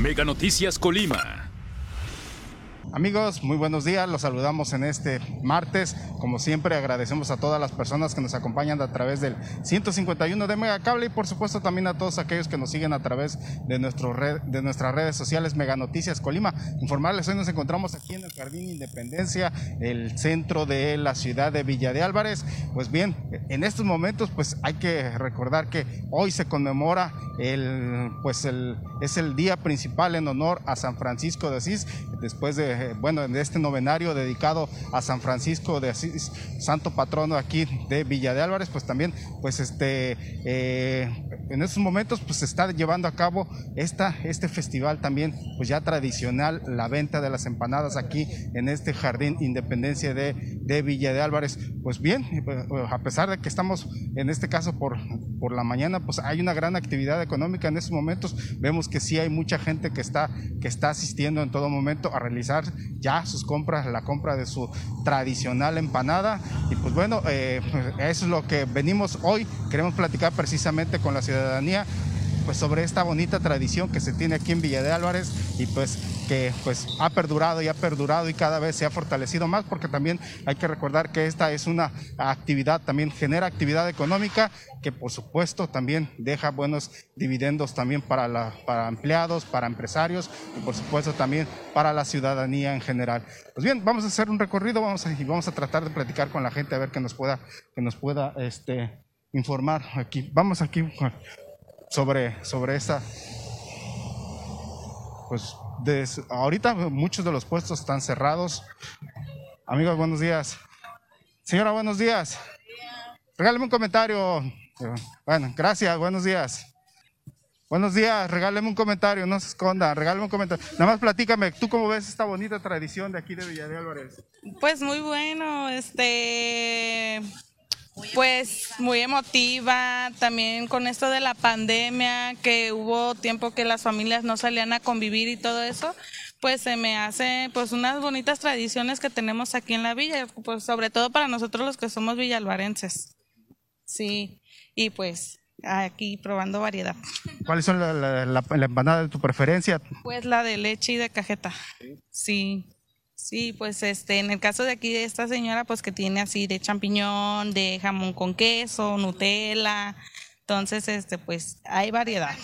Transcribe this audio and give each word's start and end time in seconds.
Mega 0.00 0.24
Noticias 0.24 0.78
Colima. 0.78 1.50
Amigos, 2.94 3.42
muy 3.42 3.58
buenos 3.58 3.84
días. 3.84 4.08
Los 4.08 4.22
saludamos 4.22 4.72
en 4.72 4.84
este 4.84 5.20
martes. 5.42 5.94
Como 6.20 6.38
siempre, 6.38 6.76
agradecemos 6.76 7.30
a 7.30 7.38
todas 7.38 7.58
las 7.58 7.72
personas 7.72 8.14
que 8.14 8.20
nos 8.20 8.34
acompañan 8.34 8.80
a 8.82 8.92
través 8.92 9.20
del 9.20 9.36
151 9.62 10.46
de 10.46 10.56
Megacable 10.56 11.06
y 11.06 11.08
por 11.08 11.26
supuesto 11.26 11.60
también 11.60 11.86
a 11.86 11.96
todos 11.96 12.18
aquellos 12.18 12.46
que 12.46 12.58
nos 12.58 12.70
siguen 12.70 12.92
a 12.92 13.00
través 13.00 13.38
de, 13.66 13.78
nuestro 13.78 14.12
red, 14.12 14.42
de 14.42 14.60
nuestras 14.60 14.94
redes 14.94 15.16
sociales 15.16 15.56
Mega 15.56 15.76
Noticias 15.76 16.20
Colima. 16.20 16.54
Informarles, 16.80 17.26
hoy 17.28 17.36
nos 17.36 17.48
encontramos 17.48 17.94
aquí 17.94 18.14
en 18.14 18.24
el 18.24 18.32
Jardín 18.32 18.68
Independencia, 18.68 19.52
el 19.80 20.18
centro 20.18 20.66
de 20.66 20.98
la 20.98 21.14
ciudad 21.14 21.52
de 21.52 21.62
Villa 21.62 21.94
de 21.94 22.02
Álvarez. 22.02 22.44
Pues 22.74 22.90
bien, 22.90 23.16
en 23.48 23.64
estos 23.64 23.86
momentos 23.86 24.30
pues 24.30 24.58
hay 24.62 24.74
que 24.74 25.10
recordar 25.16 25.68
que 25.68 25.86
hoy 26.10 26.30
se 26.30 26.44
conmemora 26.44 27.14
el, 27.38 28.10
pues 28.22 28.44
el, 28.44 28.76
es 29.00 29.16
el 29.16 29.34
día 29.36 29.56
principal 29.56 30.14
en 30.14 30.28
honor 30.28 30.60
a 30.66 30.76
San 30.76 30.96
Francisco 30.96 31.50
de 31.50 31.56
Asís, 31.56 31.86
después 32.20 32.56
de 32.56 32.94
bueno, 32.94 33.22
en 33.22 33.36
este 33.36 33.58
novenario 33.58 34.14
dedicado 34.14 34.68
a 34.92 35.02
San 35.02 35.20
Francisco 35.20 35.80
de 35.80 35.90
Asís, 35.90 36.32
santo 36.58 36.90
patrono 36.92 37.36
aquí 37.36 37.66
de 37.88 38.04
Villa 38.04 38.34
de 38.34 38.42
Álvarez, 38.42 38.68
pues 38.68 38.84
también, 38.84 39.12
pues 39.40 39.60
este, 39.60 40.16
eh, 40.44 41.08
en 41.50 41.62
estos 41.62 41.78
momentos, 41.78 42.20
pues 42.20 42.38
se 42.38 42.44
está 42.44 42.70
llevando 42.72 43.08
a 43.08 43.12
cabo 43.12 43.48
esta, 43.76 44.16
este 44.24 44.48
festival 44.48 45.00
también, 45.00 45.34
pues 45.56 45.68
ya 45.68 45.80
tradicional, 45.80 46.62
la 46.66 46.88
venta 46.88 47.20
de 47.20 47.30
las 47.30 47.46
empanadas 47.46 47.96
aquí 47.96 48.26
en 48.54 48.68
este 48.68 48.92
jardín 48.92 49.36
Independencia 49.40 50.14
de, 50.14 50.59
de 50.70 50.82
Villa 50.82 51.12
de 51.12 51.20
Álvarez. 51.20 51.58
Pues 51.82 52.00
bien, 52.00 52.44
a 52.88 52.98
pesar 52.98 53.28
de 53.28 53.38
que 53.38 53.48
estamos 53.48 53.88
en 54.14 54.30
este 54.30 54.48
caso 54.48 54.78
por, 54.78 54.96
por 55.40 55.52
la 55.52 55.64
mañana, 55.64 55.98
pues 55.98 56.20
hay 56.20 56.40
una 56.40 56.54
gran 56.54 56.76
actividad 56.76 57.20
económica 57.22 57.66
en 57.66 57.76
estos 57.76 57.90
momentos. 57.90 58.36
Vemos 58.60 58.88
que 58.88 59.00
sí 59.00 59.18
hay 59.18 59.28
mucha 59.30 59.58
gente 59.58 59.90
que 59.90 60.00
está, 60.00 60.30
que 60.60 60.68
está 60.68 60.90
asistiendo 60.90 61.42
en 61.42 61.50
todo 61.50 61.68
momento 61.68 62.14
a 62.14 62.20
realizar 62.20 62.64
ya 63.00 63.26
sus 63.26 63.44
compras, 63.44 63.84
la 63.86 64.02
compra 64.02 64.36
de 64.36 64.46
su 64.46 64.70
tradicional 65.04 65.76
empanada. 65.76 66.40
Y 66.70 66.76
pues 66.76 66.94
bueno, 66.94 67.20
eh, 67.28 67.60
eso 67.98 68.26
es 68.26 68.30
lo 68.30 68.46
que 68.46 68.64
venimos 68.64 69.18
hoy. 69.22 69.48
Queremos 69.72 69.94
platicar 69.94 70.32
precisamente 70.32 71.00
con 71.00 71.14
la 71.14 71.22
ciudadanía 71.22 71.84
pues 72.50 72.58
sobre 72.58 72.82
esta 72.82 73.04
bonita 73.04 73.38
tradición 73.38 73.92
que 73.92 74.00
se 74.00 74.12
tiene 74.12 74.34
aquí 74.34 74.50
en 74.50 74.60
Villa 74.60 74.82
de 74.82 74.90
Álvarez 74.90 75.30
y 75.60 75.66
pues 75.66 76.24
que 76.26 76.52
pues 76.64 76.88
ha 76.98 77.08
perdurado 77.10 77.62
y 77.62 77.68
ha 77.68 77.74
perdurado 77.74 78.28
y 78.28 78.34
cada 78.34 78.58
vez 78.58 78.74
se 78.74 78.84
ha 78.84 78.90
fortalecido 78.90 79.46
más 79.46 79.64
porque 79.66 79.86
también 79.86 80.18
hay 80.46 80.56
que 80.56 80.66
recordar 80.66 81.12
que 81.12 81.26
esta 81.26 81.52
es 81.52 81.68
una 81.68 81.92
actividad, 82.18 82.80
también 82.80 83.12
genera 83.12 83.46
actividad 83.46 83.88
económica 83.88 84.50
que 84.82 84.90
por 84.90 85.12
supuesto 85.12 85.68
también 85.68 86.10
deja 86.18 86.50
buenos 86.50 86.90
dividendos 87.14 87.72
también 87.72 88.02
para, 88.02 88.26
la, 88.26 88.52
para 88.66 88.88
empleados, 88.88 89.44
para 89.44 89.68
empresarios 89.68 90.28
y 90.58 90.60
por 90.62 90.74
supuesto 90.74 91.12
también 91.12 91.46
para 91.72 91.92
la 91.92 92.04
ciudadanía 92.04 92.74
en 92.74 92.80
general. 92.80 93.22
Pues 93.54 93.62
bien, 93.62 93.84
vamos 93.84 94.02
a 94.02 94.08
hacer 94.08 94.28
un 94.28 94.40
recorrido 94.40 94.80
vamos 94.80 95.06
y 95.06 95.22
vamos 95.22 95.46
a 95.46 95.52
tratar 95.52 95.84
de 95.84 95.90
platicar 95.90 96.30
con 96.30 96.42
la 96.42 96.50
gente 96.50 96.74
a 96.74 96.78
ver 96.78 96.90
que 96.90 96.98
nos 96.98 97.14
pueda, 97.14 97.38
que 97.76 97.80
nos 97.80 97.94
pueda 97.94 98.34
este, 98.38 99.04
informar 99.32 99.84
aquí. 99.94 100.28
Vamos 100.34 100.62
aquí 100.62 100.82
sobre, 101.90 102.42
sobre 102.44 102.76
esa 102.76 103.02
pues 105.30 105.54
ahorita 106.28 106.74
muchos 106.74 107.24
de 107.24 107.30
los 107.30 107.44
puestos 107.44 107.78
están 107.78 108.00
cerrados. 108.00 108.64
Amigos, 109.64 109.96
buenos 109.96 110.18
días. 110.18 110.58
Señora, 111.44 111.70
buenos 111.70 111.98
días. 111.98 112.36
Regáleme 113.38 113.64
un 113.64 113.70
comentario. 113.70 114.42
Bueno, 115.24 115.54
gracias, 115.56 115.96
buenos 115.98 116.24
días. 116.24 116.66
Buenos 117.68 117.94
días, 117.94 118.28
regáleme 118.28 118.66
un 118.66 118.74
comentario, 118.74 119.24
no 119.26 119.38
se 119.38 119.46
esconda, 119.46 119.94
regáleme 119.94 120.24
un 120.24 120.30
comentario. 120.30 120.66
Nada 120.72 120.86
más 120.86 120.98
platícame, 120.98 121.52
¿tú 121.52 121.68
cómo 121.68 121.86
ves 121.86 122.08
esta 122.08 122.24
bonita 122.24 122.58
tradición 122.58 123.12
de 123.12 123.18
aquí 123.18 123.36
de 123.36 123.46
Villa 123.46 123.68
de 123.68 123.76
Álvarez? 123.76 124.24
Pues 124.58 124.82
muy 124.82 124.98
bueno, 124.98 125.68
este 125.68 127.22
pues 128.14 128.70
muy 128.78 129.00
emotiva, 129.00 130.10
también 130.18 130.66
con 130.66 130.86
esto 130.86 131.10
de 131.10 131.20
la 131.20 131.34
pandemia, 131.34 132.34
que 132.42 132.72
hubo 132.72 133.14
tiempo 133.14 133.52
que 133.52 133.64
las 133.64 133.82
familias 133.82 134.24
no 134.24 134.36
salían 134.36 134.72
a 134.72 134.80
convivir 134.80 135.28
y 135.28 135.36
todo 135.36 135.62
eso, 135.62 135.94
pues 136.40 136.60
se 136.62 136.76
me 136.76 136.96
hace 136.96 137.50
pues 137.52 137.72
unas 137.72 138.00
bonitas 138.00 138.40
tradiciones 138.40 139.00
que 139.00 139.10
tenemos 139.10 139.54
aquí 139.54 139.74
en 139.74 139.82
la 139.82 139.94
villa, 139.94 140.26
pues 140.44 140.64
sobre 140.64 140.90
todo 140.90 141.10
para 141.10 141.28
nosotros 141.28 141.66
los 141.66 141.76
que 141.76 141.90
somos 141.90 142.16
villalvarenses. 142.16 143.16
Sí, 143.84 144.40
y 144.74 144.90
pues 144.90 145.38
aquí 145.64 146.16
probando 146.16 146.60
variedad. 146.60 146.96
¿Cuáles 147.44 147.64
son 147.64 147.80
la, 147.80 147.92
la, 147.92 148.44
empanada 148.64 149.02
de 149.02 149.08
tu 149.08 149.20
preferencia? 149.20 149.80
Pues 150.02 150.24
la 150.24 150.42
de 150.42 150.56
leche 150.56 150.92
y 150.92 150.96
de 150.96 151.10
cajeta. 151.10 151.52
Sí. 151.78 151.98
Sí, 152.10 152.66
pues 153.58 153.82
este, 153.82 154.18
en 154.18 154.30
el 154.30 154.40
caso 154.40 154.64
de 154.64 154.72
aquí 154.72 154.92
de 154.92 155.04
esta 155.04 155.28
señora, 155.28 155.64
pues 155.64 155.82
que 155.82 155.92
tiene 155.92 156.20
así 156.20 156.46
de 156.46 156.60
champiñón, 156.60 157.52
de 157.52 157.78
jamón 157.80 158.12
con 158.12 158.34
queso, 158.34 158.96
Nutella, 158.98 159.94
entonces, 160.50 160.88
este, 160.88 161.16
pues 161.16 161.58
hay 161.64 161.92
variedad. 161.92 162.34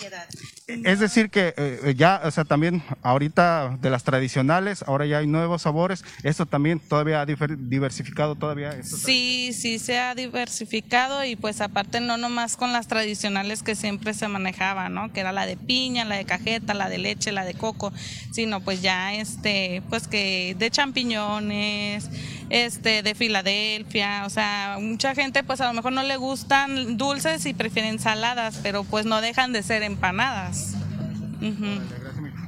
Es 0.67 1.01
decir 1.01 1.29
que 1.29 1.53
eh, 1.57 1.93
ya, 1.97 2.21
o 2.23 2.31
sea, 2.31 2.45
también 2.45 2.81
ahorita 3.01 3.77
de 3.81 3.89
las 3.89 4.05
tradicionales, 4.05 4.81
ahora 4.87 5.05
ya 5.05 5.17
hay 5.17 5.27
nuevos 5.27 5.63
sabores. 5.63 6.05
Esto 6.23 6.45
también 6.45 6.79
todavía 6.79 7.19
ha 7.19 7.25
diversificado 7.25 8.35
todavía. 8.35 8.81
Sí, 8.81 9.51
sí 9.51 9.77
se 9.77 9.99
ha 9.99 10.15
diversificado 10.15 11.25
y 11.25 11.35
pues 11.35 11.59
aparte 11.59 11.99
no 11.99 12.15
nomás 12.15 12.55
con 12.55 12.71
las 12.71 12.87
tradicionales 12.87 13.61
que 13.61 13.75
siempre 13.75 14.13
se 14.13 14.29
manejaban, 14.29 14.93
¿no? 14.93 15.11
Que 15.11 15.19
era 15.19 15.33
la 15.33 15.45
de 15.45 15.57
piña, 15.57 16.05
la 16.05 16.15
de 16.15 16.23
cajeta, 16.23 16.73
la 16.73 16.87
de 16.87 16.99
leche, 16.99 17.33
la 17.33 17.43
de 17.43 17.55
coco, 17.55 17.91
sino 18.31 18.61
pues 18.61 18.81
ya 18.81 19.15
este, 19.15 19.83
pues 19.89 20.07
que 20.07 20.55
de 20.57 20.71
champiñones, 20.71 22.09
este, 22.49 23.03
de 23.03 23.15
Filadelfia, 23.15 24.23
o 24.25 24.29
sea, 24.29 24.77
mucha 24.79 25.13
gente 25.15 25.43
pues 25.43 25.61
a 25.61 25.67
lo 25.67 25.73
mejor 25.73 25.93
no 25.93 26.03
le 26.03 26.17
gustan 26.17 26.97
dulces 26.97 27.45
y 27.45 27.53
prefieren 27.53 27.93
ensaladas, 27.93 28.59
pero 28.63 28.83
pues 28.83 29.05
no 29.05 29.21
dejan 29.21 29.53
de 29.53 29.63
ser 29.63 29.83
empanadas. 29.83 30.75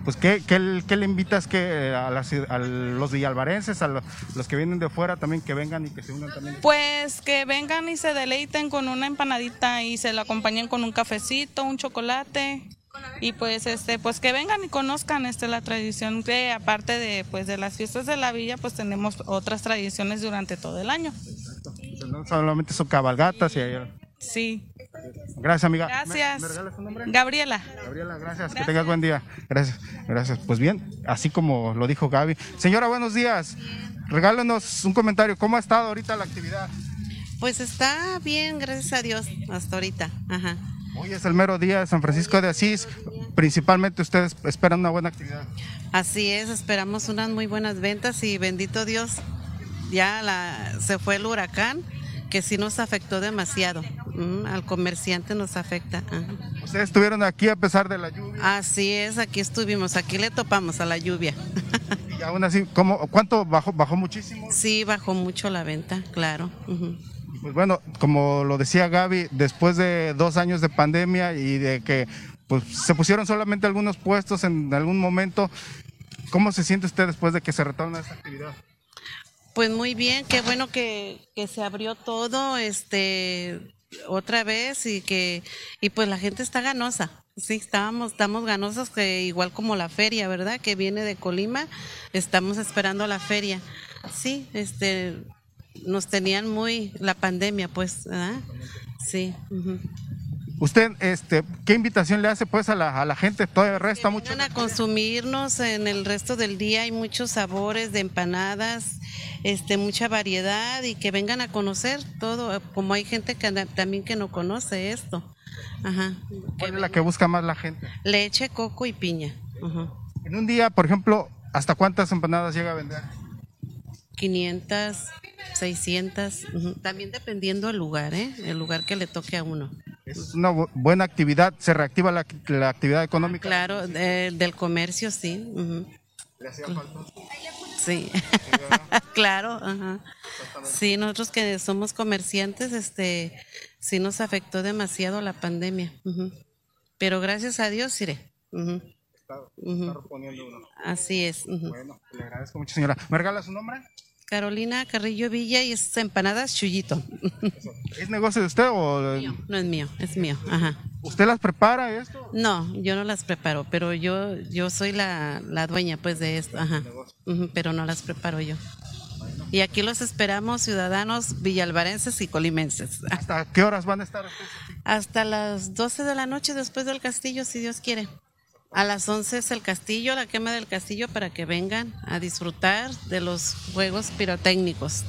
Pues, 0.04 0.16
¿qué, 0.16 0.42
qué, 0.48 0.96
le 0.96 1.06
invitas 1.06 1.46
que 1.46 1.94
a, 1.96 2.10
los 2.10 3.12
villalvarenses, 3.12 3.82
a 3.84 3.88
los, 3.88 4.48
que 4.48 4.56
vienen 4.56 4.80
de 4.80 4.90
fuera 4.90 5.18
también, 5.18 5.42
que 5.42 5.54
vengan 5.54 5.86
y 5.86 5.92
que 5.92 6.02
se 6.02 6.14
unan 6.14 6.34
también? 6.34 6.58
Pues 6.62 7.22
que 7.22 7.46
vengan 7.46 7.88
y 7.90 7.96
se 7.98 8.16
deleiten 8.16 8.72
con 8.72 8.88
una 8.88 9.06
empanadita 9.06 9.84
y 9.84 9.98
se 9.98 10.14
lo 10.14 10.22
acompañen 10.22 10.68
con 10.68 10.84
un 10.84 10.92
cafecito, 10.92 11.64
un 11.64 11.78
chocolate 11.78 12.64
y 13.22 13.34
pues 13.34 13.66
este 13.66 14.00
pues 14.00 14.20
que 14.20 14.31
vengan 14.31 14.64
y 14.64 14.70
conozcan 14.70 15.25
este 15.25 15.47
la 15.47 15.62
tradición 15.62 16.24
que 16.24 16.52
aparte 16.52 16.97
de 17.00 17.25
pues 17.30 17.47
de 17.47 17.58
las 17.58 17.75
fiestas 17.75 18.06
de 18.06 18.18
la 18.18 18.31
villa 18.31 18.58
pues 18.58 18.74
tenemos 18.74 19.24
otras 19.25 19.62
tradiciones 19.62 20.22
durante 20.22 20.58
todo 20.58 20.80
el 20.80 20.90
año 20.90 21.12
Exacto. 21.28 21.74
no 22.08 22.25
solamente 22.25 22.74
son 22.74 22.88
cabalgatas 22.88 23.56
y 23.56 23.62
sí 24.19 24.64
Gracias, 25.38 25.64
amiga. 25.64 25.88
Gracias. 25.88 26.80
nombre? 26.80 27.06
Gabriela. 27.08 27.62
Gabriela, 27.86 28.18
gracias. 28.18 28.53
Que 28.53 28.66
tengas 28.66 28.86
buen 28.86 29.02
día. 29.02 29.22
Gracias. 29.48 29.80
Gracias. 30.08 30.40
Pues 30.40 30.59
bien, 30.59 30.84
así 31.06 31.30
como 31.30 31.74
lo 31.74 31.88
dijo 31.88 32.09
Gaby. 32.09 32.36
Señora, 32.58 32.88
buenos 32.88 33.14
días. 33.14 33.56
Regálenos 34.08 34.84
un 34.86 34.94
comentario. 34.94 35.38
¿Cómo 35.38 35.56
ha 35.56 35.59
estado 35.59 35.88
ahorita 35.88 36.18
la 36.18 36.25
actividad? 36.25 36.69
Pues 37.40 37.62
está 37.62 38.19
bien, 38.19 38.59
gracias 38.59 38.92
a 38.92 39.02
Dios, 39.02 39.28
hasta 39.50 39.78
ahorita. 39.78 40.09
Ajá. 40.28 40.58
Hoy 40.96 41.14
es 41.14 41.26
el 41.26 41.34
mero 41.34 41.58
día 41.58 41.80
de 41.80 41.88
San 41.88 42.02
Francisco 42.02 42.42
de 42.42 42.50
Asís. 42.50 42.88
Principalmente 43.36 44.02
ustedes 44.02 44.36
esperan 44.44 44.80
una 44.80 44.90
buena 44.90 45.10
actividad. 45.10 45.44
Así 45.92 46.30
es, 46.30 46.50
esperamos 46.50 47.10
unas 47.10 47.30
muy 47.30 47.48
buenas 47.48 47.80
ventas 47.80 48.24
y 48.24 48.38
bendito 48.38 48.86
Dios, 48.86 49.18
ya 49.92 50.22
la, 50.22 50.80
se 50.80 51.00
fue 51.00 51.16
el 51.16 51.26
huracán 51.26 51.84
que 52.30 52.42
sí 52.42 52.58
nos 52.58 52.80
afectó 52.80 53.22
demasiado. 53.22 53.82
Mm, 54.13 54.46
al 54.46 54.66
comerciante 54.66 55.36
nos 55.36 55.58
afecta. 55.58 56.04
¿Ustedes 56.63 56.86
estuvieron 56.86 57.24
aquí 57.24 57.50
a 57.50 57.56
pesar 57.56 57.90
de 57.90 57.98
la 57.98 58.10
lluvia? 58.10 58.58
Así 58.58 58.92
es, 58.92 59.18
aquí 59.18 59.40
estuvimos, 59.40 59.96
aquí 59.96 60.18
le 60.18 60.30
topamos 60.30 60.80
a 60.80 60.86
la 60.86 60.98
lluvia. 60.98 61.34
y 62.19 62.22
aún 62.22 62.44
así, 62.44 62.66
¿cómo, 62.74 63.08
¿cuánto 63.08 63.46
bajó? 63.46 63.74
¿Bajó 63.74 63.96
muchísimo? 63.96 64.48
Sí, 64.52 64.84
bajó 64.84 65.13
mucho 65.13 65.50
la 65.50 65.63
venta, 65.63 66.04
claro. 66.12 66.52
Pues 67.41 67.53
bueno, 67.53 67.81
como 68.00 68.44
lo 68.44 68.57
decía 68.57 68.89
Gaby, 68.89 69.27
después 69.31 69.77
de 69.77 70.13
dos 70.13 70.38
años 70.38 70.62
de 70.62 70.69
pandemia 70.69 71.33
y 71.33 71.57
de 71.57 71.81
que 71.81 72.07
pues, 72.47 72.63
se 72.86 72.95
pusieron 72.95 73.25
solamente 73.25 73.68
algunos 73.68 73.97
puestos 73.97 74.44
en 74.44 74.74
algún 74.74 75.00
momento, 75.00 75.50
¿cómo 76.31 76.51
se 76.51 76.63
siente 76.63 76.88
usted 76.88 77.07
después 77.07 77.33
de 77.33 77.41
que 77.41 77.53
se 77.53 77.63
retorna 77.63 78.00
esa 78.00 78.13
actividad? 78.13 78.53
Pues 79.53 79.69
muy 79.71 79.95
bien, 79.95 80.25
qué 80.25 80.41
bueno 80.41 80.68
que, 80.68 81.19
se 81.47 81.63
abrió 81.63 81.95
todo, 81.95 82.57
este, 82.57 83.59
otra 84.07 84.44
vez 84.44 84.86
y 84.86 85.01
que, 85.01 85.44
y 85.81 85.89
pues 85.89 86.07
la 86.07 86.18
gente 86.18 86.44
está 86.44 86.62
ganosa. 86.62 87.12
Sí, 87.38 87.56
estábamos, 87.56 88.12
estamos 88.12 88.45
ganosos 88.45 88.89
que 88.89 89.24
igual 89.24 89.51
como 89.51 89.75
la 89.75 89.88
feria, 89.88 90.27
¿verdad? 90.27 90.59
Que 90.59 90.75
viene 90.75 91.01
de 91.01 91.15
Colima, 91.15 91.68
estamos 92.12 92.57
esperando 92.57 93.07
la 93.07 93.19
feria. 93.19 93.62
Sí, 94.13 94.47
este, 94.53 95.24
nos 95.86 96.08
tenían 96.08 96.48
muy 96.48 96.94
la 97.00 97.14
pandemia, 97.14 97.68
pues, 97.68 98.06
¿verdad? 98.06 98.40
Sí. 99.06 99.34
Usted, 100.60 100.92
este, 101.00 101.44
¿qué 101.66 101.74
invitación 101.74 102.22
le 102.22 102.28
hace 102.28 102.46
pues 102.46 102.68
a 102.68 102.76
la, 102.76 103.02
a 103.02 103.06
la 103.06 103.16
gente? 103.16 103.48
Todavía 103.48 103.80
resta 103.80 104.10
mucho. 104.10 104.30
Van 104.30 104.42
a 104.42 104.50
consumirnos 104.50 105.60
en 105.62 105.88
el 105.88 106.04
resto 106.04 106.36
del 106.36 106.58
día, 106.58 106.81
hay 106.81 106.92
muchos 106.92 107.31
sabores 107.31 107.94
de 107.94 108.02
empanadas, 108.02 109.00
este, 109.44 109.78
mucha 109.78 110.10
variedad 110.10 110.84
y 110.84 110.96
que 110.96 111.12
vengan 111.12 111.40
a 111.40 111.48
conocer 111.48 112.02
todo, 112.20 112.60
como 112.74 112.94
hay 112.94 113.06
gente 113.06 113.36
que 113.36 113.50
también 113.68 114.04
que 114.04 114.18
no 114.18 114.30
conoce 114.30 114.92
esto. 114.92 115.24
Ajá. 115.84 116.14
¿Cuál 116.60 116.75
es 116.75 116.82
la 116.82 116.90
que 116.90 117.00
busca 117.00 117.30
más 117.30 117.44
la 117.44 117.56
gente? 117.56 117.88
Leche, 118.04 118.50
coco 118.50 118.86
y 118.86 118.92
piña. 118.92 119.34
En 120.25 120.36
un 120.36 120.46
día, 120.46 120.70
por 120.70 120.86
ejemplo, 120.86 121.30
¿hasta 121.54 121.75
cuántas 121.75 122.12
empanadas 122.12 122.54
llega 122.54 122.72
a 122.72 122.75
vender? 122.75 123.02
500, 124.19 124.98
600, 125.54 126.45
también 126.81 127.12
dependiendo 127.12 127.68
del 127.68 127.77
lugar, 127.77 128.13
¿eh? 128.13 128.33
el 128.44 128.60
lugar 128.60 128.86
que 128.86 128.95
le 128.95 129.07
toque 129.07 129.38
a 129.38 129.44
uno. 129.44 129.71
Es 130.06 130.33
una 130.33 130.50
buena 130.74 131.06
actividad, 131.06 131.54
se 131.57 131.74
reactiva 131.74 132.12
la, 132.12 132.25
actividad 132.68 133.04
económica. 133.04 133.48
Claro, 133.48 133.88
del 133.88 134.56
comercio 134.56 135.10
sí. 135.10 135.48
¿Le 136.39 136.50
hacía 136.50 136.66
falta? 136.68 137.00
Sí, 137.77 138.12
claro. 139.13 139.60
Sí, 140.63 140.98
nosotros 140.98 141.31
que 141.31 141.57
somos 141.60 141.94
comerciantes, 141.94 142.74
este, 142.74 143.33
sí 143.80 144.00
nos 144.00 144.19
afectó 144.19 144.63
demasiado 144.63 145.22
la 145.22 145.33
pandemia. 145.33 145.94
Pero 146.98 147.22
gracias 147.22 147.60
a 147.60 147.69
Dios, 147.69 148.00
iré. 148.01 148.19
Está, 149.15 149.36
reponiendo 149.94 150.48
uno. 150.48 150.68
Así 150.83 151.24
es. 151.24 151.45
Bueno, 151.45 152.01
le 152.12 152.24
agradezco 152.24 152.60
mucho, 152.60 152.75
señora. 152.75 152.98
¿Me 153.10 153.18
regala 153.18 153.42
su 153.42 153.51
nombre? 153.51 153.81
Carolina 154.30 154.86
Carrillo 154.86 155.28
Villa 155.31 155.64
y 155.64 155.72
es 155.72 155.98
empanadas 155.98 156.54
Chuyito. 156.54 157.02
¿Es 157.98 158.10
negocio 158.12 158.42
de 158.42 158.48
usted 158.48 158.70
o...? 158.70 159.20
no 159.48 159.58
es 159.58 159.66
mío, 159.66 159.90
es 159.98 160.18
mío. 160.18 160.38
Ajá. 160.50 160.78
¿Usted 161.02 161.26
las 161.26 161.40
prepara 161.40 161.98
esto? 162.00 162.30
No, 162.31 162.72
yo 162.76 162.96
no 162.96 163.04
las 163.04 163.24
preparo, 163.24 163.66
pero 163.72 163.92
yo 163.94 164.36
yo 164.52 164.70
soy 164.70 164.92
la, 164.92 165.42
dueña 165.68 165.98
pues 165.98 166.20
de 166.20 166.38
esto, 166.38 166.60
ajá. 166.60 166.84
pero 167.56 167.74
no 167.74 167.86
las 167.86 168.04
preparo 168.04 168.40
yo. 168.40 168.56
Y 169.52 169.62
aquí 169.62 169.81
los 169.81 170.00
esperamos 170.02 170.62
ciudadanos 170.62 171.42
villalvarenses 171.42 172.22
y 172.22 172.28
colimenses. 172.28 173.02
¿Hasta 173.10 173.46
qué 173.52 173.64
horas 173.64 173.86
van 173.86 174.02
a 174.02 174.04
estar? 174.04 174.25
Hasta 174.84 175.25
las 175.25 175.74
12 175.74 176.04
de 176.04 176.14
la 176.14 176.28
noche 176.28 176.54
después 176.54 176.86
del 176.86 177.02
castillo, 177.02 177.46
si 177.46 177.60
Dios 177.60 177.82
quiere. 177.82 178.08
A 178.71 178.83
las 178.83 179.10
11 179.10 179.39
es 179.39 179.51
el 179.51 179.62
castillo, 179.62 180.13
la 180.16 180.27
quema 180.27 180.51
del 180.51 180.68
castillo, 180.68 181.07
para 181.07 181.31
que 181.31 181.45
vengan 181.45 181.94
a 182.06 182.19
disfrutar 182.19 182.92
de 183.07 183.19
los 183.19 183.56
juegos 183.74 184.12
pirotécnicos. 184.18 185.06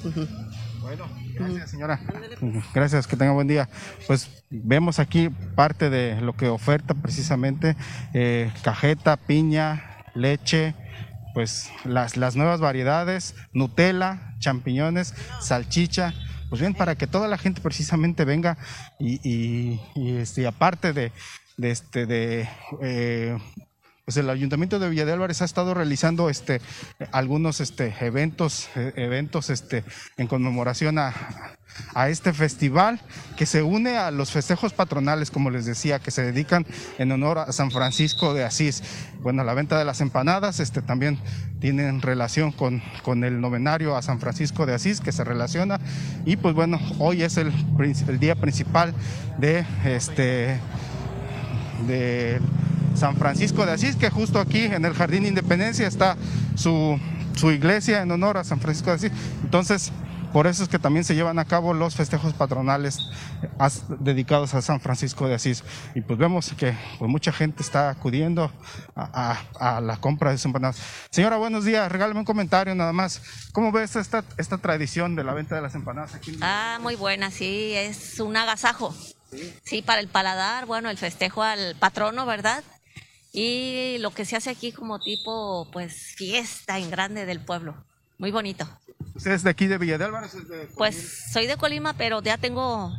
Bueno, 0.80 1.06
gracias 1.34 1.70
señora. 1.70 2.00
Gracias, 2.72 3.06
que 3.06 3.14
tenga 3.14 3.32
buen 3.32 3.46
día. 3.46 3.68
Pues 4.06 4.44
vemos 4.48 4.98
aquí 4.98 5.28
parte 5.54 5.90
de 5.90 6.20
lo 6.22 6.32
que 6.32 6.48
oferta 6.48 6.94
precisamente 6.94 7.76
eh, 8.14 8.50
cajeta, 8.62 9.18
piña, 9.18 10.04
leche, 10.14 10.74
pues 11.34 11.70
las, 11.84 12.16
las 12.16 12.34
nuevas 12.34 12.60
variedades, 12.60 13.34
Nutella, 13.52 14.34
champiñones, 14.38 15.14
salchicha 15.40 16.14
pues 16.48 16.60
bien, 16.60 16.74
para 16.74 16.96
que 16.96 17.06
toda 17.06 17.28
la 17.28 17.38
gente 17.38 17.60
precisamente 17.60 18.24
venga 18.24 18.58
y, 18.98 19.20
y, 19.22 19.80
y 19.94 20.16
este, 20.16 20.48
aparte 20.48 20.92
de, 20.92 21.12
de 21.60 21.70
este 21.70 22.06
de 22.06 22.48
eh, 22.80 23.38
pues 24.04 24.16
el 24.16 24.30
Ayuntamiento 24.30 24.78
de 24.78 24.88
Villa 24.88 25.04
de 25.04 25.12
Álvarez 25.12 25.42
ha 25.42 25.44
estado 25.44 25.74
realizando 25.74 26.30
este 26.30 26.60
algunos 27.12 27.60
este 27.60 27.94
eventos 28.00 28.68
eh, 28.74 28.92
eventos 28.96 29.50
este 29.50 29.84
en 30.16 30.26
conmemoración 30.26 30.98
a, 30.98 31.12
a 31.94 32.08
este 32.08 32.32
festival 32.32 33.00
que 33.36 33.46
se 33.46 33.62
une 33.62 33.96
a 33.96 34.10
los 34.10 34.30
festejos 34.30 34.72
patronales, 34.72 35.30
como 35.30 35.50
les 35.50 35.64
decía, 35.64 35.98
que 35.98 36.10
se 36.10 36.22
dedican 36.22 36.66
en 36.98 37.12
honor 37.12 37.38
a 37.38 37.52
San 37.52 37.70
Francisco 37.70 38.34
de 38.34 38.44
Asís. 38.44 38.82
Bueno, 39.20 39.44
la 39.44 39.54
venta 39.54 39.78
de 39.78 39.84
las 39.84 40.00
empanadas 40.00 40.60
este, 40.60 40.82
también 40.82 41.18
tienen 41.60 42.02
relación 42.02 42.52
con, 42.52 42.82
con 43.02 43.24
el 43.24 43.40
novenario 43.40 43.96
a 43.96 44.02
San 44.02 44.20
Francisco 44.20 44.66
de 44.66 44.74
Asís, 44.74 45.00
que 45.00 45.12
se 45.12 45.24
relaciona. 45.24 45.80
Y 46.24 46.36
pues 46.36 46.54
bueno, 46.54 46.80
hoy 46.98 47.22
es 47.22 47.36
el, 47.36 47.52
el 48.08 48.18
día 48.18 48.34
principal 48.34 48.94
de 49.38 49.64
este 49.84 50.58
de 51.86 52.40
San 52.94 53.16
Francisco 53.16 53.64
de 53.66 53.72
Asís, 53.72 53.96
que 53.96 54.10
justo 54.10 54.40
aquí 54.40 54.64
en 54.64 54.84
el 54.84 54.94
Jardín 54.94 55.26
Independencia 55.26 55.86
está 55.86 56.16
su, 56.54 56.98
su 57.36 57.50
iglesia 57.50 58.02
en 58.02 58.10
honor 58.10 58.38
a 58.38 58.44
San 58.44 58.60
Francisco 58.60 58.90
de 58.90 58.96
Asís. 58.96 59.12
Entonces, 59.42 59.92
por 60.32 60.46
eso 60.46 60.62
es 60.62 60.68
que 60.68 60.78
también 60.78 61.04
se 61.04 61.14
llevan 61.14 61.38
a 61.38 61.44
cabo 61.44 61.74
los 61.74 61.96
festejos 61.96 62.34
patronales 62.34 62.98
dedicados 63.98 64.54
a 64.54 64.62
San 64.62 64.80
Francisco 64.80 65.26
de 65.26 65.34
Asís. 65.34 65.64
Y 65.94 66.02
pues 66.02 66.18
vemos 66.18 66.52
que 66.56 66.76
pues, 66.98 67.10
mucha 67.10 67.32
gente 67.32 67.62
está 67.62 67.90
acudiendo 67.90 68.50
a, 68.94 69.80
la 69.82 69.96
compra 69.96 70.30
de 70.30 70.38
sus 70.38 70.46
empanadas. 70.46 70.78
Señora, 71.10 71.36
buenos 71.36 71.64
días. 71.64 71.90
Regálame 71.90 72.20
un 72.20 72.26
comentario 72.26 72.74
nada 72.74 72.92
más. 72.92 73.22
¿Cómo 73.52 73.72
ves 73.72 73.96
esta, 73.96 74.24
esta 74.36 74.58
tradición 74.58 75.16
de 75.16 75.24
la 75.24 75.34
venta 75.34 75.56
de 75.56 75.62
las 75.62 75.74
empanadas 75.74 76.14
aquí? 76.14 76.38
Ah, 76.40 76.78
muy 76.80 76.94
buena, 76.94 77.30
sí. 77.30 77.72
Es 77.74 78.20
un 78.20 78.36
agasajo. 78.36 78.94
Sí. 79.64 79.82
para 79.82 80.00
el 80.00 80.08
paladar, 80.08 80.66
bueno, 80.66 80.90
el 80.90 80.98
festejo 80.98 81.42
al 81.42 81.76
patrono, 81.76 82.26
¿verdad? 82.26 82.64
Y 83.32 83.98
lo 83.98 84.10
que 84.10 84.24
se 84.24 84.36
hace 84.36 84.50
aquí 84.50 84.72
como 84.72 84.98
tipo, 84.98 85.68
pues, 85.72 86.14
fiesta 86.16 86.78
en 86.78 86.90
grande 86.90 87.26
del 87.26 87.40
pueblo. 87.40 87.84
Muy 88.18 88.32
bonito. 88.32 88.68
¿Usted 89.14 89.32
es 89.32 89.44
de 89.44 89.50
aquí 89.50 89.66
de 89.66 89.78
Villa 89.78 89.98
de 89.98 90.04
Álvarez? 90.04 90.32
pues 90.76 91.26
soy 91.32 91.46
de 91.46 91.56
Colima, 91.56 91.94
pero 91.94 92.22
ya 92.22 92.38
tengo 92.38 92.92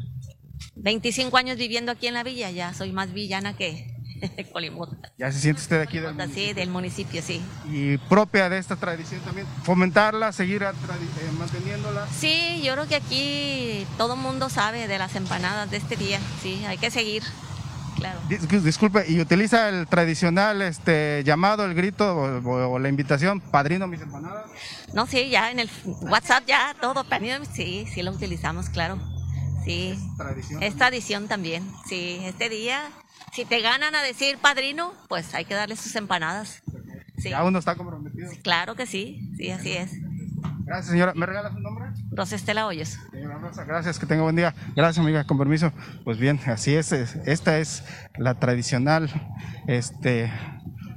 25 0.75 1.35
años 1.37 1.57
viviendo 1.57 1.91
aquí 1.91 2.07
en 2.07 2.13
la 2.13 2.23
villa, 2.23 2.49
ya 2.51 2.73
soy 2.73 2.91
más 2.91 3.13
villana 3.13 3.55
que 3.55 3.93
Colimota. 4.53 4.95
¿Ya 5.17 5.31
se 5.31 5.39
siente 5.39 5.61
usted 5.61 5.81
aquí 5.81 5.99
del 5.99 6.13
municipio? 6.13 6.43
Sí, 6.43 6.53
del 6.53 6.69
municipio, 6.69 7.21
sí. 7.21 7.41
¿Y 7.69 7.97
propia 7.97 8.49
de 8.49 8.57
esta 8.57 8.75
tradición 8.75 9.21
también? 9.21 9.47
¿Fomentarla, 9.63 10.31
seguir 10.31 10.63
eh, 10.63 10.71
manteniéndola? 11.37 12.07
Sí, 12.07 12.61
yo 12.63 12.73
creo 12.73 12.87
que 12.87 12.95
aquí 12.95 13.85
todo 13.97 14.15
mundo 14.15 14.49
sabe 14.49 14.87
de 14.87 14.97
las 14.97 15.15
empanadas 15.15 15.69
de 15.71 15.77
este 15.77 15.95
día, 15.95 16.19
sí, 16.41 16.63
hay 16.65 16.77
que 16.77 16.91
seguir. 16.91 17.23
Disculpe, 18.63 19.05
¿y 19.07 19.19
utiliza 19.19 19.69
el 19.69 19.87
tradicional 19.87 20.61
este 20.61 21.23
llamado, 21.23 21.65
el 21.65 21.73
grito 21.75 22.15
o, 22.15 22.79
la 22.79 22.89
invitación, 22.89 23.39
padrino 23.39 23.87
mis 23.87 24.01
empanadas? 24.01 24.45
No, 24.93 25.05
sí, 25.05 25.29
ya 25.29 25.51
en 25.51 25.59
el 25.59 25.69
WhatsApp 26.01 26.43
ya 26.47 26.75
todo, 26.79 27.03
padrino, 27.03 27.45
sí, 27.45 27.85
sí 27.93 28.01
lo 28.01 28.11
utilizamos, 28.11 28.69
claro. 28.69 28.97
Sí. 29.63 29.91
¿Es 29.91 30.17
tradición? 30.17 30.63
Es 30.63 30.75
tradición 30.75 31.27
también, 31.27 31.63
sí. 31.87 32.19
Este 32.23 32.49
día, 32.49 32.81
si 33.33 33.45
te 33.45 33.61
ganan 33.61 33.95
a 33.95 34.01
decir 34.01 34.37
padrino, 34.37 34.93
pues 35.07 35.33
hay 35.33 35.45
que 35.45 35.53
darle 35.53 35.75
sus 35.75 35.95
empanadas. 35.95 36.63
Sí. 37.17 37.29
¿Ya 37.29 37.43
uno 37.43 37.59
está 37.59 37.75
comprometido? 37.75 38.31
Claro 38.43 38.75
que 38.75 38.85
sí, 38.85 39.31
sí, 39.37 39.51
así 39.51 39.73
es. 39.73 39.91
Gracias, 40.65 40.91
señora. 40.91 41.13
¿Me 41.13 41.25
regala 41.25 41.51
su 41.51 41.59
nombre? 41.59 41.91
Rosa 42.11 42.35
Estela 42.35 42.65
Hoyos. 42.65 42.97
Señora 43.11 43.37
Rosa, 43.37 43.63
gracias, 43.65 43.99
que 43.99 44.05
tenga 44.05 44.23
buen 44.23 44.35
día. 44.35 44.55
Gracias, 44.75 45.03
amiga, 45.03 45.25
con 45.25 45.37
permiso. 45.37 45.71
Pues 46.03 46.17
bien, 46.17 46.39
así 46.47 46.73
es, 46.73 46.91
esta 46.91 47.59
es 47.59 47.83
la 48.17 48.39
tradicional, 48.39 49.09
este, 49.67 50.31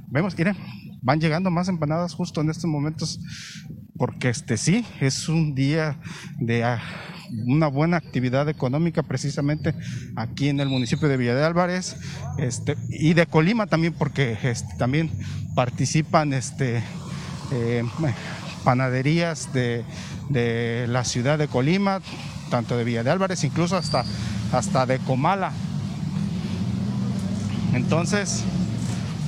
vemos, 0.07 0.37
miren, 0.37 0.57
van 1.01 1.19
llegando 1.19 1.51
más 1.51 1.67
empanadas 1.67 2.13
justo 2.13 2.41
en 2.41 2.49
estos 2.49 2.65
momentos, 2.65 3.19
porque 3.97 4.29
este 4.29 4.57
sí, 4.57 4.85
es 4.99 5.29
un 5.29 5.55
día 5.55 5.99
de 6.39 6.63
ah, 6.63 6.81
una 7.45 7.67
buena 7.67 7.97
actividad 7.97 8.49
económica 8.49 9.03
precisamente 9.03 9.73
aquí 10.15 10.49
en 10.49 10.59
el 10.59 10.69
municipio 10.69 11.07
de 11.07 11.17
Villa 11.17 11.35
de 11.35 11.43
Álvarez 11.43 11.95
este, 12.37 12.75
y 12.89 13.13
de 13.13 13.25
Colima 13.25 13.67
también 13.67 13.93
porque 13.93 14.37
este, 14.43 14.75
también 14.77 15.11
participan 15.55 16.33
este, 16.33 16.83
eh, 17.51 17.83
panaderías 18.63 19.53
de, 19.53 19.85
la 20.89 21.03
ciudad 21.03 21.37
de 21.37 21.47
Colima, 21.47 22.01
tanto 22.49 22.75
de 22.77 22.83
Villa 22.83 23.03
de 23.03 23.11
Álvarez, 23.11 23.43
incluso 23.43 23.77
hasta, 23.77 24.03
hasta 24.51 24.85
de 24.85 24.97
Comala. 24.99 25.51
Entonces, 27.73 28.43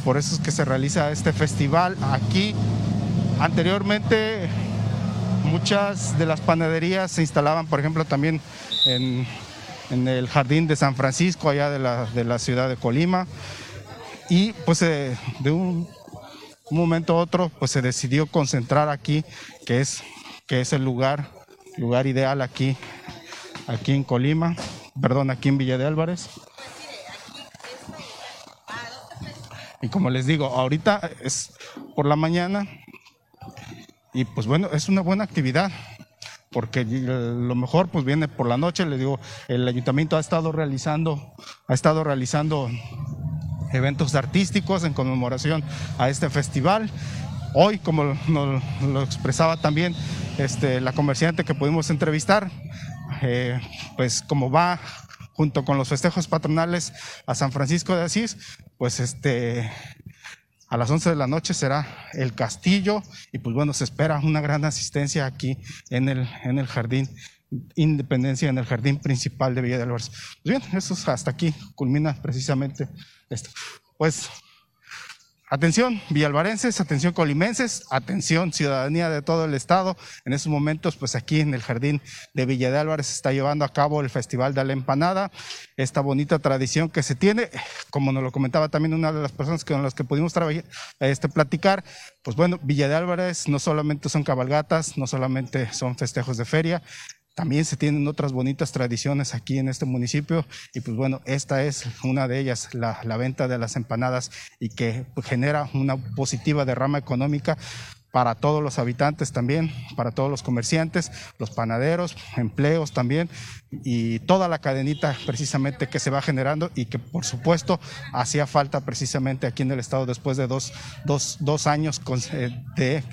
por 0.04 0.18
eso 0.18 0.36
es 0.36 0.42
que 0.42 0.52
se 0.52 0.66
realiza 0.66 1.12
este 1.12 1.34
festival 1.34 1.96
aquí. 2.12 2.56
Anteriormente, 3.40 4.50
muchas 5.48 6.18
de 6.18 6.26
las 6.26 6.42
panaderías 6.42 7.12
se 7.12 7.22
instalaban, 7.22 7.68
por 7.68 7.80
ejemplo, 7.80 8.06
también 8.06 8.42
en, 8.86 9.26
el 9.90 10.28
jardín 10.28 10.68
de 10.68 10.76
San 10.76 10.96
Francisco, 10.96 11.50
allá 11.50 11.70
de 11.70 12.24
la, 12.24 12.40
ciudad 12.40 12.70
de 12.70 12.76
Colima. 12.76 13.28
Y 14.30 14.54
pues 14.66 14.82
eh, 14.82 15.18
de 15.40 15.52
un 15.52 15.88
momento 16.70 17.16
u 17.16 17.18
otro 17.18 17.50
pues 17.50 17.72
se 17.72 17.82
decidió 17.82 18.28
concentrar 18.28 18.90
aquí, 18.90 19.24
que 19.66 19.80
es, 19.80 20.04
que 20.46 20.60
es 20.62 20.74
el 20.74 20.84
lugar, 20.84 21.30
lugar 21.78 22.08
ideal 22.08 22.42
aquí, 22.42 22.76
aquí 23.68 23.94
en 23.94 24.04
Colima, 24.04 24.56
perdón, 25.02 25.30
aquí 25.32 25.50
en 25.50 25.58
Villa 25.58 25.78
de 25.78 25.86
Álvarez. 25.86 26.30
Y 29.82 29.90
como 29.90 30.10
les 30.10 30.26
digo, 30.26 30.48
ahorita 30.48 31.10
es 31.22 31.54
por 31.96 32.06
la 32.06 32.16
mañana 32.16 32.68
y 34.18 34.26
pues 34.26 34.48
bueno, 34.48 34.70
es 34.74 34.90
una 34.90 35.02
buena 35.02 35.24
actividad 35.24 35.72
porque 36.52 36.84
lo 36.84 37.54
mejor 37.54 37.90
pues 37.90 38.04
viene 38.04 38.28
por 38.28 38.48
la 38.48 38.58
noche, 38.58 38.84
le 38.88 38.98
digo, 38.98 39.20
el 39.48 39.68
ayuntamiento 39.68 40.18
ha 40.18 40.20
estado 40.20 40.52
realizando, 40.52 41.36
ha 41.68 41.74
estado 41.76 42.04
realizando 42.04 42.68
eventos 43.74 44.16
artísticos 44.16 44.84
en 44.86 44.94
conmemoración 44.94 45.64
a 46.00 46.10
este 46.10 46.32
festival. 46.32 46.90
Hoy, 47.54 47.78
como 47.78 48.18
lo, 48.28 49.04
expresaba 49.04 49.58
también 49.58 49.96
este, 50.40 50.82
la 50.82 50.94
comerciante 50.94 51.44
que 51.44 51.54
pudimos 51.54 51.92
entrevistar, 51.92 52.50
eh, 53.22 53.62
pues 53.98 54.24
como 54.24 54.50
va 54.50 54.80
junto 55.34 55.64
con 55.64 55.78
los 55.78 55.90
festejos 55.90 56.28
patronales 56.28 56.92
a 57.28 57.36
San 57.36 57.52
Francisco 57.52 57.96
de 57.96 58.06
Asís, 58.06 58.36
pues 58.80 59.00
este, 59.00 59.72
a 60.70 60.78
las 60.78 60.90
11 60.90 61.12
de 61.12 61.16
la 61.16 61.28
noche 61.28 61.54
será 61.54 62.10
el 62.14 62.34
castillo 62.34 63.02
y 63.32 63.40
pues 63.40 63.56
bueno, 63.56 63.74
se 63.74 63.84
espera 63.84 64.20
una 64.20 64.42
gran 64.42 64.66
asistencia 64.66 65.26
aquí 65.26 65.58
en 65.90 66.10
el, 66.10 66.28
en 66.44 66.60
el 66.60 66.68
jardín 66.68 67.10
Independencia, 67.76 68.50
en 68.50 68.58
el 68.58 68.66
jardín 68.66 68.98
principal 68.98 69.56
de 69.56 69.62
Villa 69.62 69.78
de 69.78 69.84
Álvarez. 69.84 70.10
Pues 70.44 70.60
bien, 70.60 70.62
eso 70.78 70.94
hasta 71.10 71.32
aquí 71.32 71.54
culmina 71.76 72.22
precisamente 72.22 72.90
esto. 73.30 73.50
Pues 73.98 74.28
Atención, 75.50 76.02
villalvarenses, 76.10 76.82
atención 76.82 77.14
colimenses, 77.14 77.86
atención 77.90 78.52
ciudadanía 78.52 79.10
de 79.10 79.22
todo 79.22 79.46
el 79.46 79.54
estado. 79.54 79.96
En 80.26 80.34
estos 80.34 80.52
momentos, 80.52 80.98
pues 80.98 81.16
aquí 81.16 81.40
en 81.40 81.54
el 81.54 81.62
jardín 81.62 82.02
de 82.34 82.46
Villa 82.46 82.70
de 82.70 82.78
Álvarez 82.78 83.08
se 83.08 83.14
está 83.14 83.32
llevando 83.32 83.64
a 83.64 83.72
cabo 83.72 84.02
el 84.02 84.10
Festival 84.10 84.54
de 84.54 84.66
la 84.66 84.74
Empanada, 84.74 85.32
esta 85.78 86.02
bonita 86.02 86.40
tradición 86.40 86.90
que 86.90 87.02
se 87.02 87.16
tiene, 87.16 87.50
como 87.92 88.12
nos 88.12 88.24
lo 88.24 88.34
comentaba 88.34 88.68
también 88.68 88.94
una 88.94 89.14
de 89.14 89.22
las 89.22 89.32
personas 89.32 89.64
con 89.64 89.82
las 89.84 89.94
que 89.94 90.04
pudimos 90.04 90.34
este, 91.00 91.30
platicar, 91.30 91.86
pues 92.24 92.36
bueno, 92.36 92.60
Villa 92.62 92.90
de 92.90 92.96
Álvarez 92.96 93.48
no 93.48 93.60
solamente 93.60 94.10
son 94.10 94.26
cabalgatas, 94.26 94.98
no 94.98 95.08
solamente 95.08 95.72
son 95.72 95.96
festejos 95.98 96.36
de 96.36 96.44
feria, 96.44 96.84
también 97.38 97.66
se 97.66 97.78
tienen 97.78 98.08
otras 98.08 98.34
bonitas 98.34 98.72
tradiciones 98.72 99.36
aquí 99.36 99.60
en 99.60 99.70
este 99.70 99.86
municipio 99.86 100.44
y 100.74 100.80
pues 100.80 100.98
bueno, 100.98 101.22
esta 101.26 101.64
es 101.64 101.86
una 102.04 102.28
de 102.28 102.40
ellas, 102.40 102.74
la, 102.74 103.00
venta 103.16 103.48
de 103.48 103.60
las 103.60 103.76
empanadas 103.76 104.32
y 104.60 104.70
que 104.70 105.06
genera 105.24 105.70
una 105.76 105.98
positiva 105.98 106.66
derrama 106.66 106.98
económica 106.98 107.56
para 108.18 108.34
todos 108.34 108.64
los 108.64 108.80
habitantes 108.80 109.32
también, 109.32 109.72
para 109.96 110.10
todos 110.10 110.28
los 110.28 110.42
comerciantes, 110.42 111.12
los 111.38 111.52
panaderos, 111.52 112.18
empleos 112.36 112.92
también 112.92 113.30
y 113.84 114.18
toda 114.20 114.48
la 114.48 114.60
cadenita 114.60 115.16
precisamente 115.28 115.88
que 115.88 116.00
se 116.00 116.10
va 116.10 116.22
generando 116.24 116.72
y 116.74 116.86
que 116.86 116.98
por 116.98 117.26
supuesto 117.26 117.80
hacía 118.14 118.48
falta 118.48 118.82
precisamente 118.82 119.46
aquí 119.46 119.62
en 119.62 119.72
el 119.72 119.78
estado 119.78 120.08
después 120.08 120.36
de 120.36 120.48
dos, 120.48 120.74
dos, 121.06 121.38
dos 121.42 121.68
años 121.68 122.02
eh, 122.32 122.50
de, 122.76 123.04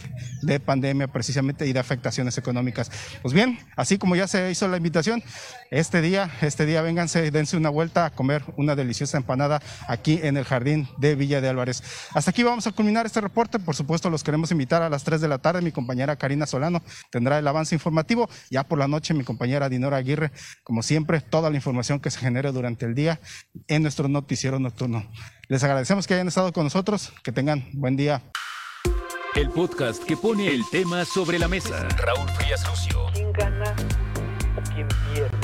de, 0.40 0.60
pandemia 0.60 1.08
precisamente 1.08 1.66
y 1.66 1.74
de 1.74 1.80
afectaciones 1.80 2.38
económicas. 2.38 2.90
Pues 3.20 3.34
bien, 3.34 3.58
así 3.76 3.98
como 3.98 4.16
ya 4.16 4.26
se 4.26 4.50
hizo 4.50 4.68
la 4.68 4.78
invitación, 4.78 5.22
este 5.70 6.00
día, 6.00 6.30
este 6.40 6.64
día 6.64 6.80
vénganse, 6.80 7.30
dense 7.30 7.56
una 7.58 7.68
vuelta 7.68 8.06
a 8.06 8.10
comer 8.10 8.42
una 8.56 8.74
deliciosa 8.74 9.18
empanada 9.18 9.60
aquí 9.88 10.20
en 10.22 10.38
el 10.38 10.44
jardín 10.44 10.88
de 10.96 11.14
Villa 11.14 11.42
de 11.42 11.48
Álvarez. 11.48 11.82
Hasta 12.14 12.30
aquí 12.30 12.42
vamos 12.42 12.66
a 12.66 12.72
culminar 12.72 13.04
este 13.04 13.20
reporte, 13.20 13.58
por 13.58 13.74
supuesto 13.74 14.08
los 14.08 14.22
queremos 14.22 14.50
invitar 14.52 14.82
a 14.82 14.93
las 14.94 15.04
3 15.04 15.20
de 15.20 15.28
la 15.28 15.38
tarde, 15.38 15.60
mi 15.60 15.72
compañera 15.72 16.16
Karina 16.16 16.46
Solano 16.46 16.82
tendrá 17.10 17.38
el 17.38 17.46
avance 17.46 17.74
informativo, 17.74 18.28
ya 18.50 18.64
por 18.64 18.78
la 18.78 18.88
noche 18.88 19.14
mi 19.14 19.24
compañera 19.24 19.68
Dinora 19.68 19.98
Aguirre 19.98 20.30
como 20.62 20.82
siempre, 20.82 21.20
toda 21.20 21.50
la 21.50 21.56
información 21.56 22.00
que 22.00 22.10
se 22.10 22.18
genere 22.18 22.52
durante 22.52 22.86
el 22.86 22.94
día 22.94 23.20
en 23.68 23.82
nuestro 23.82 24.08
noticiero 24.08 24.58
nocturno. 24.58 25.04
Les 25.48 25.62
agradecemos 25.62 26.06
que 26.06 26.14
hayan 26.14 26.28
estado 26.28 26.52
con 26.52 26.64
nosotros. 26.64 27.12
Que 27.22 27.32
tengan 27.32 27.68
buen 27.72 27.96
día. 27.96 28.22
El 29.34 29.50
podcast 29.50 30.02
que 30.04 30.16
pone 30.16 30.48
el 30.48 30.62
tema 30.70 31.04
sobre 31.04 31.38
la 31.38 31.48
mesa. 31.48 31.88
Raúl 31.98 32.28
Frías 32.30 32.64
Lucio. 32.68 33.06
¿Quién 33.12 33.32
gana 33.32 33.74
o 34.56 34.74
quién 34.74 34.88
pierde? 35.12 35.43